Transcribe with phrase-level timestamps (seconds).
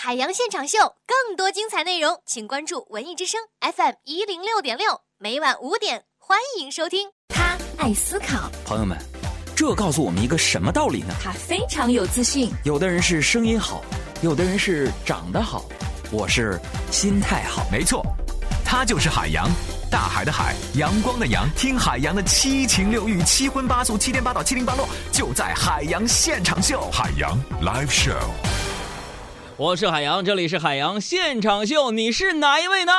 [0.00, 7.08] 海洋现场秀，更多精彩内容，请关注文艺之声 FM 一零六点六，每晚五点，欢迎收听。
[7.26, 8.96] 他爱思考，朋友们，
[9.56, 11.12] 这告诉我们一个什么道理呢？
[11.20, 12.52] 他非常有自信。
[12.62, 13.82] 有的人是声音好，
[14.22, 15.64] 有的人是长得好，
[16.12, 16.60] 我是
[16.92, 17.66] 心态好。
[17.68, 18.06] 没错，
[18.64, 19.50] 他就是海洋，
[19.90, 21.50] 大海的海，阳光的阳。
[21.56, 26.88] 听海洋的七情六欲、七荤八素、七颠八倒、七零八落，就在海洋现场秀。
[26.92, 28.67] 海洋 Live Show。
[29.58, 32.92] 我是海洋，这里是海洋现场秀，你是哪一位呢？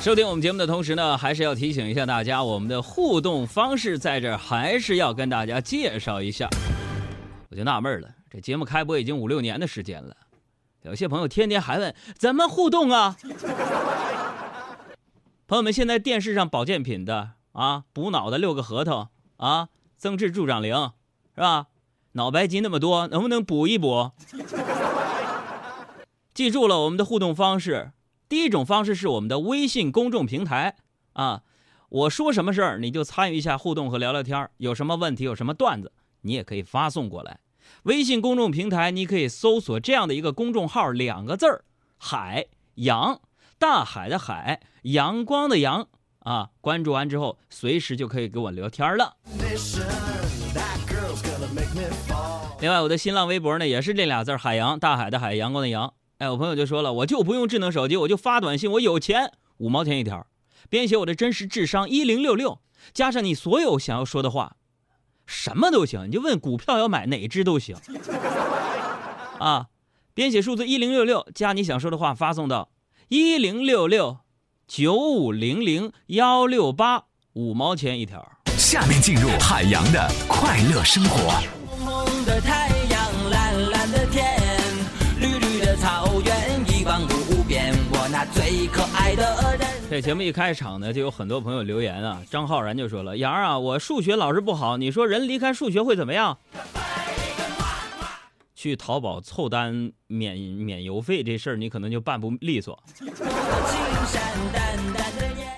[0.00, 6.48] 收听我们节目的同时呢，还是要提醒一下大家，我们的互动方式在这儿还是要跟大家介绍一下。
[7.50, 10.16] 我就纳闷了，这节目开播已经五六年的时间了，
[10.82, 13.16] 有些朋友天天还问怎么互动啊？
[15.46, 20.74] 朋友们，现在电视上保健品的啊，补脑的六个核桃啊，增智助长灵，
[21.34, 21.66] 是吧？
[22.12, 24.10] 脑白金那么多，能不能补一补？
[26.34, 27.92] 记住了，我们的互动方式。
[28.28, 30.76] 第一种方式是我们的微信公众平台
[31.12, 31.42] 啊，
[31.90, 37.40] 我说什么事儿你就参与一下互动和聊聊天有什么问题有什么段子你也可以发送过来。
[37.84, 41.64] 微信公众平台你可以搜索这样的一个公众号，两个字儿
[41.98, 42.46] “海
[42.76, 43.20] 洋”，
[43.58, 45.88] 大海的海，阳光的阳
[46.20, 46.50] 啊。
[46.60, 49.16] 关注完之后，随时就可以跟我聊天了。
[52.60, 55.92] 另外，我的新浪微博呢也是这俩字儿海洋”，大海的海，阳光的阳。
[56.18, 60.24] 哎，我朋友就说了，我就不用智能手机，我就发短信，我有钱，五毛钱一条，
[60.68, 62.60] 编写我的真实智商一零六六，
[62.94, 64.56] 加上你所有想要说的话，
[65.26, 67.76] 什么都行，你就问股票要买哪只都行。
[69.40, 69.66] 啊，
[70.14, 72.70] 编写数字一零六六，加你想说的话发送到
[73.08, 74.18] 一零六六
[74.66, 78.32] 九五零零幺六八，五毛钱一条。
[78.56, 81.42] 下面进入海洋的快乐生活。
[88.32, 89.61] 最可爱的人。
[89.92, 92.22] 这节目一开场呢，就有很多朋友留言啊。
[92.30, 96.38] 张浩然就说了：“杨儿啊，我数学老是不好，你说人离开数学会怎么样？”
[98.56, 102.82] 去淘宝凑单免免邮费这事儿，你可能就办不利索。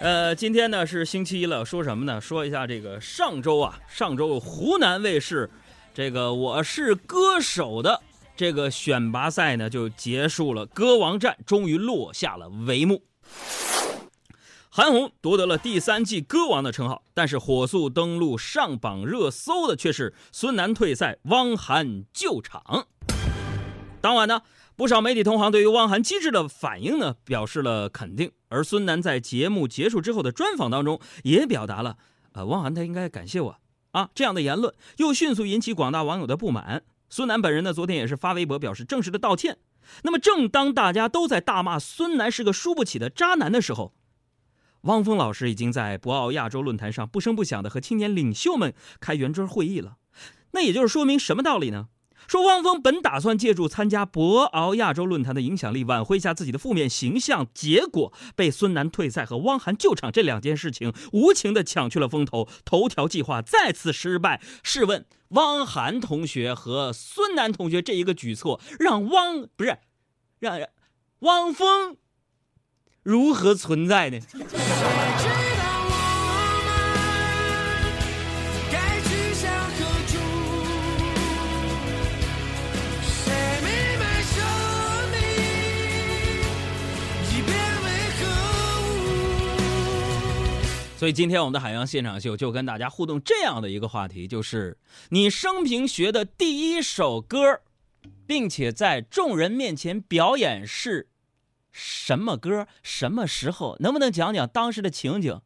[0.01, 2.21] 呃，今天呢是星期一了，说什么呢？
[2.21, 5.49] 说一下这个上周啊，上周湖南卫视
[5.95, 8.03] 这个《我是歌手》的。
[8.35, 13.01] 这个选拔赛呢就结束了，歌王战终于落下了帷幕。
[14.77, 22.89] 韩红夺得了第三季歌王的称号，但是火速登陆上榜热搜的却是孙楠退赛，汪涵救场。
[24.01, 24.43] 当晚呢，
[24.75, 31.97] 不少媒体同行对于汪涵机智的反应呢表示了肯定，而孙楠在节目结束之后的专访当中也表达了，
[32.33, 33.57] 呃，汪涵他应该感谢我
[33.93, 36.83] 啊这样的言论，又迅速引起广大网友的不满。
[37.09, 39.59] 孙楠本人呢，昨天也是发微博表示正式的道歉。
[40.03, 43.95] 那么，正当大家都在大骂孙楠是个输不起的渣男的时候，
[44.85, 49.97] 汪峰老师已经在博鳌亚洲论坛上不声不响的和青年领袖们开圆桌会议了。
[50.53, 51.89] 那也就是说明什么道理呢？
[52.27, 64.41] 说汪峰本打算借助参加博鳌亚洲论坛的影响力挽回一下自己的负面形象，结果被孙楠退赛和汪涵救场这两件事情无情的抢去了风头，头条计划再次失败。
[64.63, 69.77] 试问汪涵同学和孙楠同学这一个举措，让汪不是
[70.39, 70.59] 让
[71.19, 71.99] 汪峰
[73.05, 74.19] 如何存在呢？
[90.97, 94.79] 所以今天我们的海洋现场秀就跟大家互动这样的一个话题，就是
[95.11, 97.61] 你生平学的第一首歌，
[98.27, 101.11] 并且在众人面前表演是
[101.75, 102.69] 什么歌？
[102.85, 103.77] 什么时候？
[103.81, 105.41] 能不能讲讲当时的情景？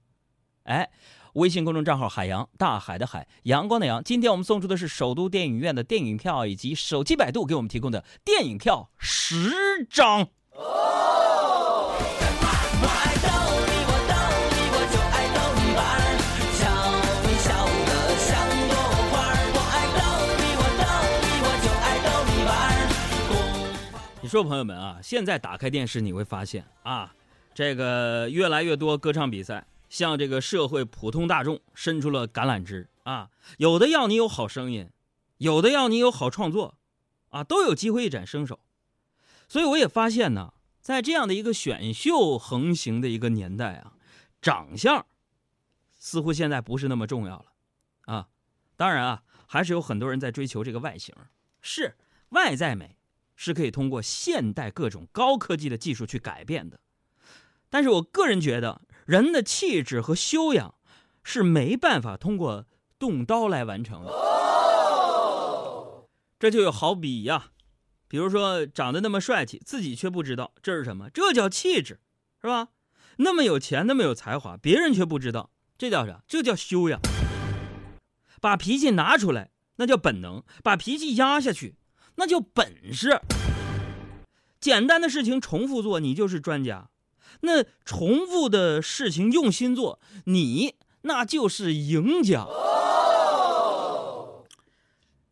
[0.64, 0.90] 哎，
[1.32, 10.28] 微信公众账号海洋大海的海阳光的阳，今天我们送出的是首都电影院的电影票，以及手机百度给我们提供的电影票十张。
[24.28, 27.14] 说朋友们啊，现在打开电视你会发现啊，
[27.54, 34.90] 这个越来越多歌唱比赛向这个社会普通大众伸出了橄榄枝啊，有的要你有好声音，
[35.38, 36.76] 有的要你有好创作，
[37.30, 38.60] 啊，都有机会一展身手。
[39.48, 40.52] 所以我也发现呢，
[40.82, 43.94] 在这样的一个选秀横行的一个年代啊，
[44.42, 45.06] 长相
[45.98, 47.46] 似乎现在不是那么重要了
[48.02, 48.28] 啊。
[48.76, 51.14] 当然啊，还是有很多人在追求这个外形，
[51.62, 51.96] 是
[52.28, 52.97] 外在美
[53.40, 56.80] 是可以通过现代各种高科技的技术去改变的。
[57.70, 60.74] 但是我个人觉得，人的气质和修养
[61.22, 62.66] 是没办法通过
[62.98, 64.12] 动刀来完成的。
[66.40, 67.52] 这就有好比呀、
[68.08, 72.00] 比如说长得那么帅气，自己却不知道这是什么，这叫气质，
[72.42, 72.68] 是吧？
[73.18, 76.24] 那么有钱，那么有才华，别人却不知道，这叫啥？
[76.26, 77.00] 这叫修养。
[78.40, 81.76] 把脾气拿出来，那叫本能；把脾气压下去，
[82.18, 83.20] 那叫本事。
[84.60, 86.90] 简单的事情重复做，你就是专家；
[87.42, 92.44] 那重复的事情用心做，你那就是赢家。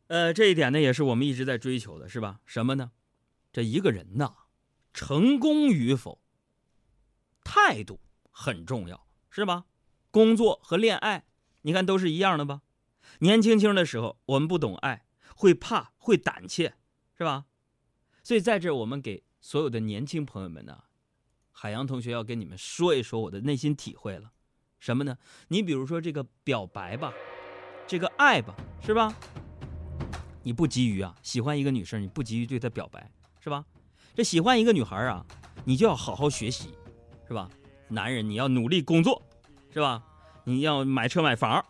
[0.07, 2.39] 呃，这一点呢，也是我们一直在追求的，是吧？
[2.47, 2.93] 什么呢？
[3.53, 4.33] 这一个人呐，
[4.95, 6.21] 成功与否，
[7.43, 7.99] 态度
[8.31, 9.65] 很重要，是吧？
[10.13, 11.25] 工作和恋爱，
[11.63, 12.61] 你看都是一样的吧？
[13.19, 15.06] 年轻轻的时候，我们不懂爱，
[15.37, 16.75] 会怕，会胆怯，
[17.17, 17.45] 是吧？
[18.23, 20.85] 所以在这，我们给所有的年轻朋友们呢，
[21.53, 24.33] 海洋同学要跟你们说一说我的内心体会了，
[24.81, 25.19] 什么呢？
[25.49, 27.13] 你比如说这个表白吧，
[27.87, 29.15] 这个爱吧，是吧？
[30.43, 33.65] 你不急于啊，喜欢一个女生，你不急于对她表白，是吧？
[34.15, 35.25] 这喜欢一个女孩啊，
[35.67, 36.71] 你就要好好学习，
[37.29, 37.51] 是吧？
[37.89, 39.23] 男人你要努力工作，
[39.71, 40.03] 是吧？
[40.45, 41.65] 你要买车买房，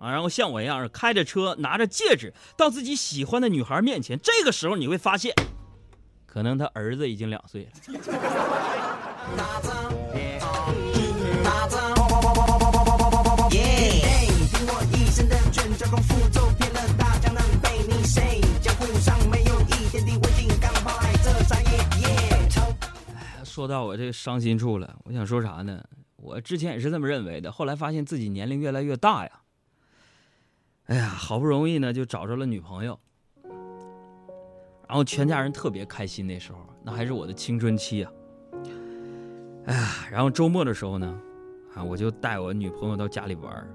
[0.00, 5.34] 啊，然后像我一样开着车，拿着戒指到自己喜欢的女孩面前，这个时候你会发现，
[6.24, 7.70] 可能他儿子已经两岁了。
[23.44, 25.84] 说到我这伤心处了，我想说啥呢？
[26.16, 29.30] 我之前也是这么认为的，后来发现自己年龄越来越大呀。
[30.90, 32.98] 哎呀，好不容易呢就找着了女朋友，
[34.88, 36.26] 然后全家人特别开心。
[36.26, 38.12] 那时候那还是我的青春期啊。
[39.66, 41.16] 哎呀，然后周末的时候呢，
[41.76, 43.72] 啊，我就带我女朋友到家里玩儿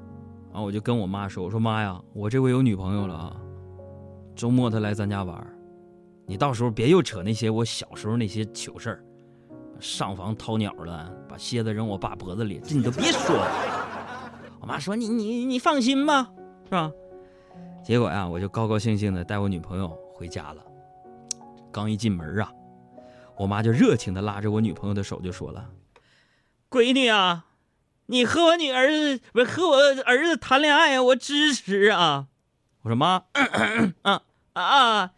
[0.52, 3.38] 然后我就跟我妈说：“我说妈呀，我这回有女朋友了啊，
[4.36, 5.48] 周末她来咱家玩儿
[6.26, 9.04] 你到时候别又扯那些我小时候那些糗事儿。”
[9.80, 13.48] 上房掏鸟了，把蝎子扔我爸脖子里，这你都别说了。
[14.60, 16.30] 我妈说你你你放心吧，
[16.66, 16.92] 是吧？
[17.86, 20.64] 结果呀，我就高高兴兴的带我女朋友回家了。
[21.72, 22.52] 刚一进门啊，
[23.38, 25.70] 我妈就热情的拉着我女朋友的手就说了
[26.68, 27.46] ：“闺女啊，
[28.08, 32.28] 你和我女儿子不是和我儿子谈恋爱啊，我支持啊。”
[32.82, 33.26] 我说妈，
[34.02, 34.22] 啊
[34.54, 35.12] 啊，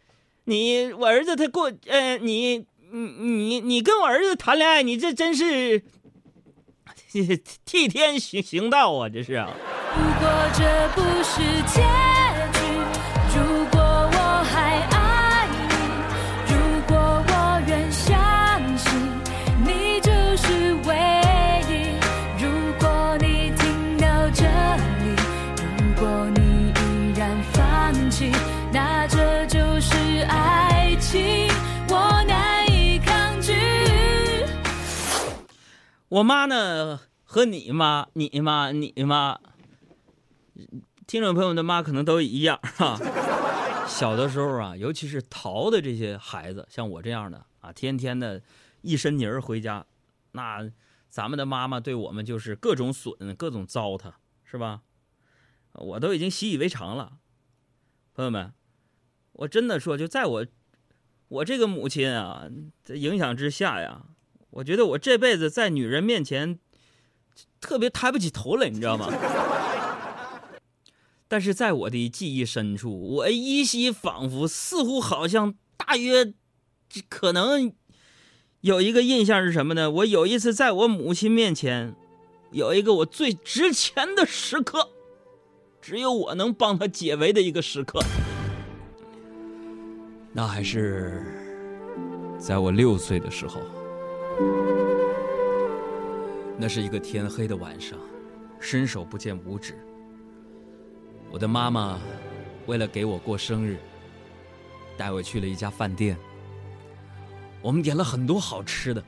[0.43, 2.65] 你我儿子他过呃你。
[2.89, 5.83] 你你你跟我儿子谈恋爱，你这真是
[7.65, 9.09] 替天行行道啊！
[9.09, 9.51] 这是啊。
[9.93, 11.41] 如果这不是
[36.17, 39.39] 我妈呢和你妈、你妈、你妈，
[41.05, 42.97] 听众朋友的妈可能都一样哈。
[43.87, 48.41] 小的时候啊，尤其是淘的这些孩子，像我这样的啊，天天的
[48.81, 49.85] 一身泥儿回家，
[50.31, 50.67] 那
[51.07, 54.81] 咱们的妈妈对我们就是各种损、各种糟蹋，是吧？
[55.73, 57.19] 我都已经习以为常了。
[58.15, 58.53] 朋友们，
[59.33, 60.47] 我真的说，就在我
[61.27, 62.47] 我这个母亲啊
[62.85, 64.03] 的影响之下呀，
[64.57, 66.57] 我觉得我这辈子在女人面前
[67.61, 69.07] 特别抬不起头来，你知道吗？
[71.29, 76.33] 但是在我的记忆深处，我依稀仿佛，似乎好像大约
[77.07, 77.71] 可能
[78.61, 79.91] 有一个印象是什么呢？
[79.91, 81.93] 我有一次在我母亲面前，
[82.51, 84.89] 有一个我最值钱的时刻，
[85.79, 87.99] 只有我能帮她解围的一个时刻。
[90.33, 91.23] 那还是
[92.39, 93.61] 在我六岁的时候。
[96.59, 97.97] 那是一个天黑的晚上，
[98.59, 99.77] 伸手不见五指。
[101.29, 101.99] 我的妈妈
[102.65, 103.77] 为了给我过生日，
[104.97, 106.17] 带我去了一家饭店。
[107.61, 109.03] 我们点了很多好吃的，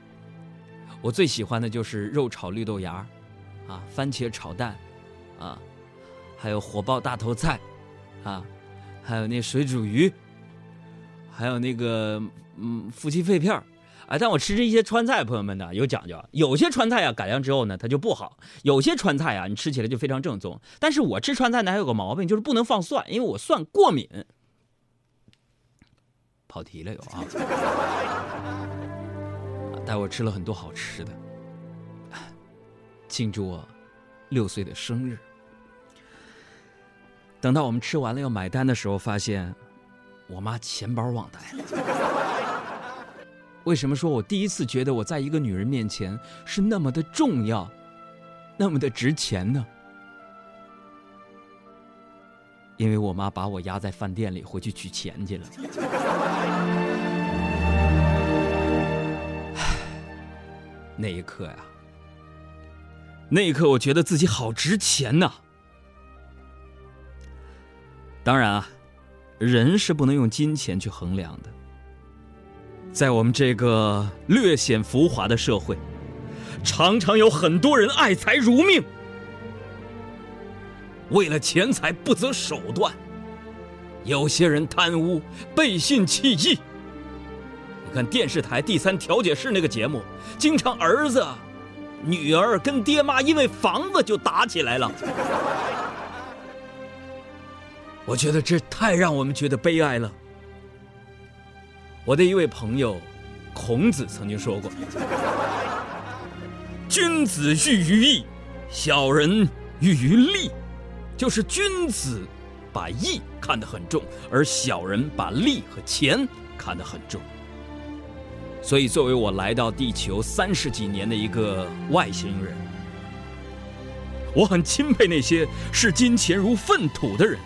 [1.01, 3.05] 我最喜欢的就是肉炒绿豆芽，
[3.67, 4.75] 啊，番茄炒蛋，
[5.39, 5.59] 啊，
[6.37, 7.59] 还有火爆大头菜，
[8.23, 8.45] 啊，
[9.01, 10.11] 还有那水煮鱼，
[11.31, 12.21] 还有那个
[12.57, 13.63] 嗯夫妻肺片
[14.09, 20.59] 哎，但我吃这一些川菜，朋友们呢有讲究，有些川菜啊改良之后呢它就不好，有些川菜啊你吃起来就非常正宗。
[20.79, 24.09] 但是我吃川菜呢还有个毛病，就是不能放蒜，因为我蒜过敏。
[26.47, 27.23] 跑题了又啊！
[29.85, 31.11] 带我吃了很多好吃的，
[33.07, 33.63] 庆祝我
[34.29, 35.19] 六岁的生日。
[37.39, 39.53] 等到我们吃完了要买单的时候，发现
[40.27, 42.18] 我妈钱包忘带了。
[43.65, 47.69] 为什么说我第一次觉得我在一个女人面前是那么的重要，
[48.57, 49.65] 那么的值钱呢？
[52.77, 55.45] 因为我妈把我压在饭店里，回去取钱去了。
[60.95, 61.55] 那一刻呀，
[63.29, 65.31] 那一刻我觉得自己好值钱呐。
[68.23, 68.67] 当然啊，
[69.37, 71.49] 人是不能用金钱去衡量的。
[72.99, 75.77] 在我们这个略显浮华的社会，
[76.65, 78.83] 常常有很多人爱财如命，
[81.09, 82.93] 为了钱财不择手段。
[84.03, 85.21] 有些人贪污，
[85.55, 86.59] 背信弃义。
[87.87, 90.01] 你看电视台第三调解室那个节目，
[90.37, 91.25] 经常儿子、
[92.03, 94.91] 女儿跟爹妈因为房子就打起来了。
[98.05, 100.11] 我觉得这太让我们觉得悲哀了。
[102.05, 102.99] 我的一位朋友，
[103.53, 104.71] 孔子曾经说过
[106.89, 108.25] ：“君子喻于义，
[108.69, 109.47] 小人
[109.79, 110.49] 喻于利。”
[111.17, 112.25] 就是君子
[112.71, 114.01] 把义看得很重，
[114.31, 116.25] 而小人把利和钱
[116.57, 117.19] 看得很重。
[118.61, 122.55] 所以，作为我来到地球三十几年的一个外星人，
[124.33, 127.37] 我很钦佩那些视金钱如粪土的人，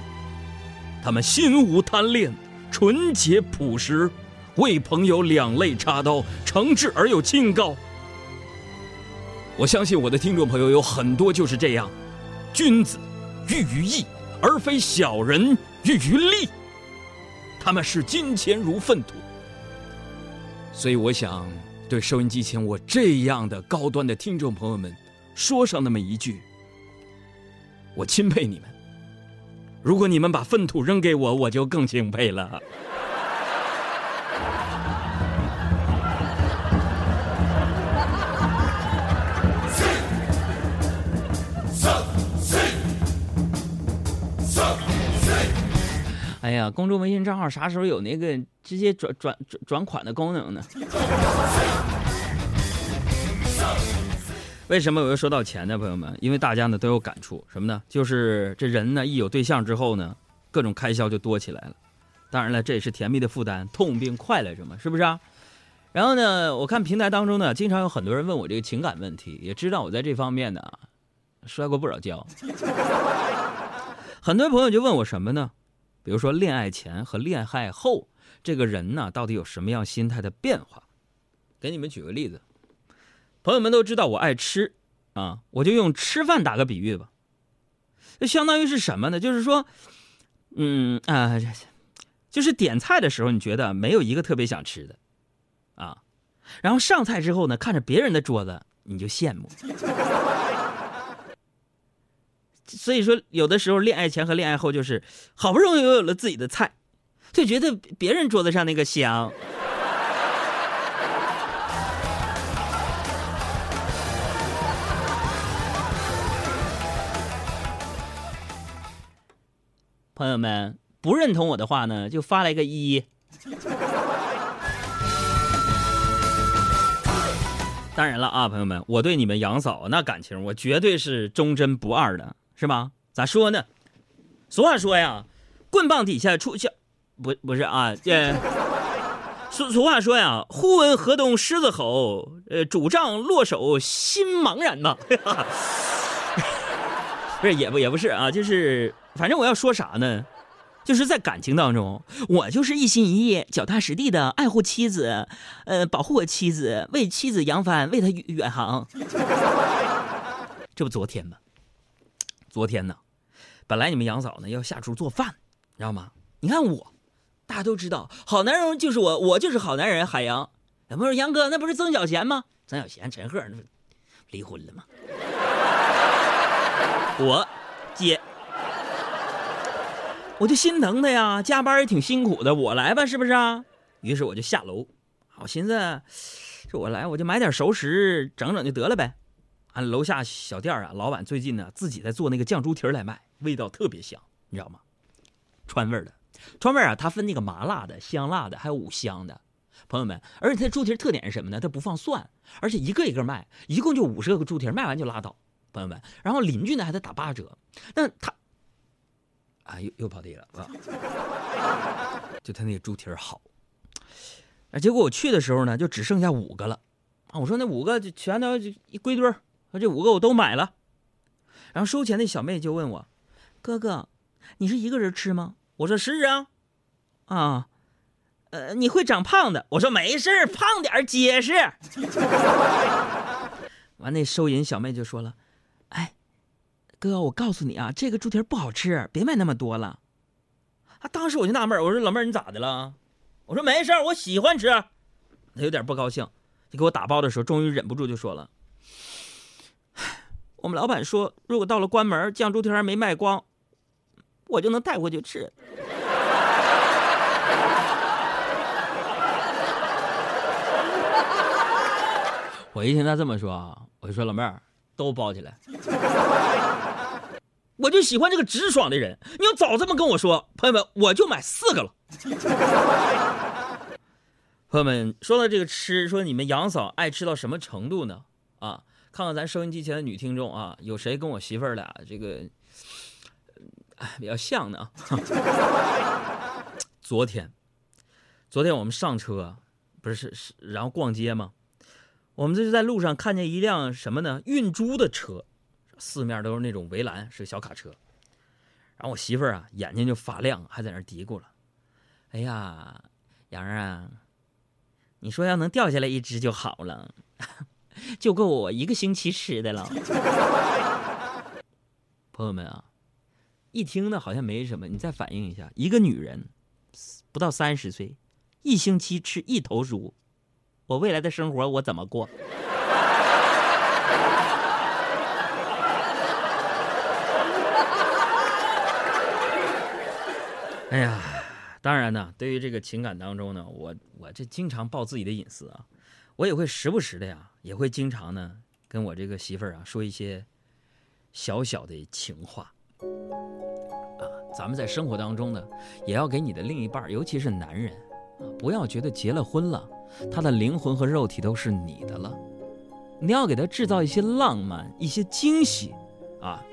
[1.03, 2.31] 他们心无贪恋，
[2.71, 4.09] 纯洁朴实。
[4.55, 7.75] 为朋友两肋插刀，诚挚而又清高。
[9.57, 11.89] 我相信我的听众朋友有很多就是这样，
[12.53, 12.97] 君子
[13.49, 14.05] 喻于义，
[14.41, 16.49] 而非小人喻于利。
[17.59, 19.13] 他们视金钱如粪土，
[20.73, 21.47] 所以我想
[21.87, 24.93] 对收音机前我这样的高端的听众朋友们
[25.33, 26.41] 说上那么一句：
[27.95, 28.69] 我钦佩你们。
[29.81, 32.61] 如果你们把粪土扔给我，我就更钦佩了。
[46.43, 50.61] 哎呀，公众微信账号啥时候有那个直接转转转转款的功能呢？
[54.67, 56.13] 为什么我又说到钱呢，朋友们？
[56.19, 57.81] 因为大家呢都有感触，什么呢？
[57.87, 60.13] 就是这人呢一有对象之后呢，
[60.51, 61.73] 各种开销就多起来了。
[62.29, 65.17] 当然了，这也是甜蜜的负担，痛并快乐着嘛，是不是啊？
[65.93, 70.61] 然后呢，我看平台当中呢，经常有很多人问我这个情感问题，也知道我在这方面呢
[71.45, 72.27] 摔过不少跤。
[74.19, 75.51] 很多朋友就问我什么呢？
[76.03, 78.09] 比如说，恋爱前和恋爱后，
[78.43, 80.83] 这个人呢，到底有什么样心态的变化？
[81.59, 82.41] 给你们举个例子，
[83.41, 84.75] 朋友们都知道我爱吃，
[85.13, 87.09] 啊，我就用吃饭打个比喻吧，
[88.19, 89.19] 就相当于是什么呢？
[89.19, 89.65] 就是说，
[90.57, 91.39] 嗯啊，
[92.29, 94.99] 就是点菜的时候，你觉得没有一个特别想吃的，
[95.75, 96.03] 啊，
[96.61, 99.49] 然后上菜之后呢，看着别人的桌子，你就羡慕。
[102.77, 105.03] 所以说，有的时候恋爱前和恋爱后就是
[105.35, 106.73] 好不容易有了自己的菜，
[107.31, 109.31] 就觉得别人桌子上那个香。
[120.15, 123.03] 朋友们不认同我的话呢，就发来个一。
[127.95, 132.35] 当然了啊，朋友们，我对你们杨嫂那感情，我绝对是忠贞不二的。
[132.63, 132.91] 是吧？
[133.11, 133.65] 咋说呢？
[134.47, 135.25] 俗话说呀，
[135.69, 136.69] 棍棒底下出孝，
[137.21, 138.33] 不不是啊，这
[139.51, 144.95] 俗俗话说呀，忽闻河东狮子吼，呃，主杖落手心茫然呐。
[147.41, 150.25] 不是，也不也不是啊，就是反正我要说啥呢？
[150.85, 155.27] 就是在感情当中，我就是一心一意、脚踏实地的爱护妻子，
[155.65, 158.87] 呃，保护我妻子，为妻子扬帆，为她远航。
[160.73, 161.35] 这不昨天吗？
[162.53, 162.95] 昨天呢，
[163.65, 165.37] 本来你们杨嫂呢要下厨做饭，
[165.71, 166.11] 你知道吗？
[166.39, 166.93] 你看我，
[167.47, 170.05] 大家都知道，好男人就是我，我就是好男人。
[170.05, 170.51] 海洋，
[170.87, 172.43] 不是杨哥，那不是曾小贤吗？
[172.67, 173.63] 曾小贤、陈赫那不
[174.29, 174.83] 离婚了吗？
[177.17, 177.47] 我
[177.95, 178.21] 接，
[180.37, 183.65] 我就心疼他呀，加班也挺辛苦的，我来吧，是不是啊？
[184.01, 184.85] 于是我就下楼，
[185.39, 186.01] 我寻思，
[186.69, 189.15] 这我来我就买点熟食整整就得了呗。
[189.73, 194.79] 俺楼下小店啊，老板最近呢自己在做那个酱猪蹄来卖，味道特别香，你知道吗？
[195.67, 196.13] 川味的，
[196.59, 199.41] 川味啊，它分那个麻辣的、香辣的，还有五香的。
[199.89, 201.59] 朋友们，而且它猪蹄特点是什么呢？
[201.59, 202.29] 它不放蒜，
[202.61, 205.35] 而且一个一个卖，一共就五十个猪蹄，卖完就拉倒。
[205.71, 207.57] 朋友们，然后邻居呢还得打八折。
[207.95, 208.31] 那他
[209.63, 210.69] 啊，又又跑题了啊！
[212.43, 213.41] 就他那个猪蹄好，
[214.71, 216.79] 啊，结果我去的时候呢，就只剩下五个了
[217.31, 217.39] 啊！
[217.39, 219.41] 我说那五个就全都一归堆儿，
[219.73, 220.73] 说这五个我都买了。
[221.73, 223.07] 然后收钱的小妹就问我
[223.61, 224.07] ：“哥哥，
[224.59, 226.47] 你是一个人吃吗？”我说：“是啊。”
[227.25, 227.67] 啊，
[228.51, 229.65] 呃，你会长胖的。
[229.71, 231.53] 我说：“没事胖点儿结实。
[233.97, 235.33] ”完，那收银小妹就说了
[235.89, 236.13] ：“哎，
[236.99, 239.99] 哥，我告诉你啊，这个猪蹄不好吃，别买那么多了。”
[240.99, 242.93] 啊，当时我就纳闷，我说：“老妹儿，你咋的了？”
[243.47, 244.67] 我说：“没事，我喜欢吃。”
[245.55, 246.27] 她有点不高兴，
[246.69, 248.49] 就给我打包的时候，终于忍不住就说了
[250.63, 253.43] ：“我们老板说，如果到了关门，酱猪蹄儿还没卖光，
[254.47, 255.51] 我就能带回去吃。
[262.71, 264.61] ”我一听他这么说啊，我就说老妹儿
[264.95, 265.57] 都包起来。
[267.75, 271.91] 我就喜欢这个直爽的人，你要早这么跟我说，朋友们，我就买四个了。
[274.71, 278.21] 朋友们，说到这个吃，说你们杨嫂爱吃到什么程度呢？
[278.63, 282.49] 啊，看看咱收音机前的女听众啊，有谁跟我媳妇儿俩这个，
[284.17, 284.89] 比较像呢？
[287.01, 287.51] 昨天，
[288.49, 289.57] 昨天我们上车，
[290.01, 291.51] 不是是，然后逛街嘛，
[292.35, 294.41] 我们这是在路上看见一辆什么呢？
[294.45, 295.43] 运猪的车，
[295.97, 297.89] 四面都是那种围栏，是个小卡车。
[298.95, 301.51] 然后我媳妇儿啊，眼睛就发亮，还在那嘀咕了
[302.31, 303.03] ：“哎呀，
[303.49, 304.09] 杨儿啊，
[305.19, 307.13] 你说要能掉下来一只就好了，
[308.19, 309.89] 就够我一个星期吃的了。
[312.33, 312.85] ”朋友们啊，
[313.71, 316.49] 一听呢好像没什么，你再反应一下，一个女人
[317.31, 318.17] 不到三十岁，
[318.63, 320.13] 一星期吃一头猪，
[320.87, 322.27] 我未来的生活我怎么过？
[330.89, 331.19] 哎呀，
[331.81, 335.85] 当然呢，对于这个情感当中呢，我我这经常爆自己的隐私啊，
[336.35, 338.51] 我也会时不时的呀，也会经常呢
[338.87, 340.43] 跟我这个媳妇儿啊说一些
[341.31, 342.73] 小小的情话。
[342.99, 344.23] 啊，
[344.57, 345.63] 咱们在生活当中呢，
[346.05, 347.93] 也要给你的另一半，尤其是男人
[348.39, 349.87] 啊，不要觉得结了婚了，
[350.31, 352.35] 他的灵魂和肉体都是你的了，
[353.19, 355.93] 你要给他制造一些浪漫，一些惊喜，
[356.41, 356.63] 啊，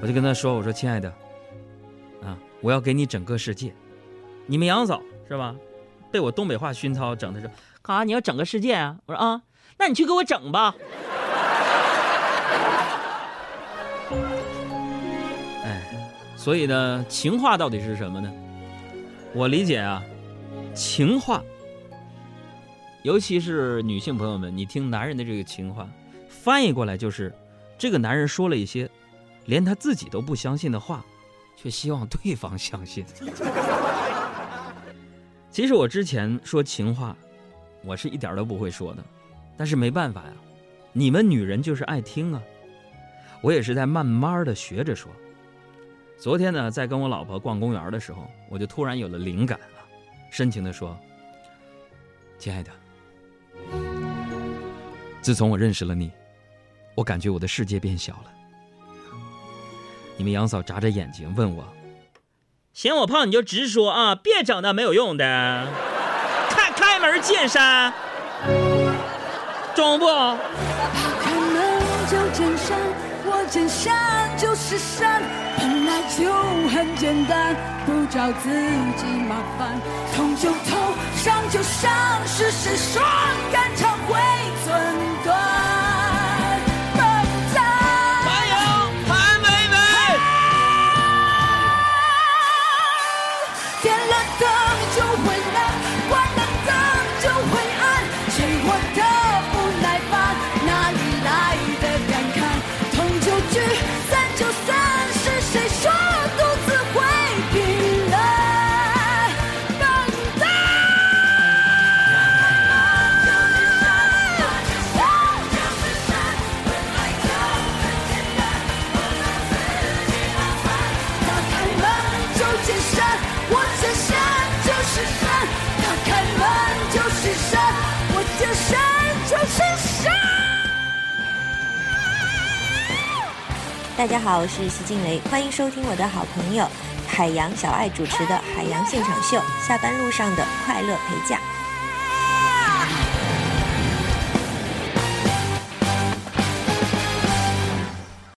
[0.00, 1.12] 我就跟他说，我说亲爱的。
[2.22, 2.38] 啊！
[2.62, 3.74] 我要给你整个世界，
[4.46, 5.54] 你们杨嫂是吧？
[6.10, 7.50] 被我东北话熏陶，整的是
[7.86, 8.04] 干啥？
[8.04, 8.96] 你要整个世界啊？
[9.04, 9.42] 我说啊，
[9.76, 10.74] 那你去给我整吧。
[15.62, 15.82] 哎，
[16.34, 18.32] 所以呢，情话到底是什么呢？
[19.34, 20.02] 我理解啊，
[20.74, 21.42] 情话，
[23.02, 25.86] 尤其是女性朋友们，你听男人的这个情话，
[26.26, 27.30] 翻译过来就是，
[27.76, 28.88] 这个男人说了一些
[29.44, 31.04] 连他自己都不相信的话。
[31.56, 33.06] 却希望对方相信。
[35.50, 37.16] 其实我之前说情话，
[37.84, 39.04] 我是一点都不会说的，
[39.56, 40.32] 但是没办法呀，
[40.92, 42.42] 你们女人就是爱听啊。
[43.42, 45.12] 我也是在慢慢的学着说。
[46.16, 49.84] 昨天呢，在跟我老婆逛公园的时候，我就突然有了灵感了，
[50.30, 50.98] 深情的说
[52.38, 52.70] ：“亲爱的，
[55.20, 56.10] 自从我认识了你，
[56.94, 58.32] 我感觉我的世界变小了。”
[60.16, 61.66] 你们杨嫂眨着眼睛问我
[62.72, 65.68] ：“嫌我胖你就直说啊，别整那没有用的。
[67.04, 67.92] 开开门见山，
[69.74, 70.06] 中不？
[70.06, 71.78] 开门
[72.10, 72.78] 就见山，
[73.26, 75.22] 我见山就是山，
[75.58, 76.32] 本来就
[76.70, 78.48] 很简单，不找自
[78.96, 79.78] 己麻烦，
[80.16, 81.92] 痛就痛，伤就伤，
[82.26, 83.02] 是谁说
[83.52, 84.18] 肝肠会
[84.64, 84.74] 寸
[85.24, 85.53] 断？
[134.14, 136.64] 大家好，我是徐静蕾，欢迎收听我的好朋友
[137.04, 141.40] 海洋小爱主持的《海洋现场秀》，下班路上的快乐陪嫁。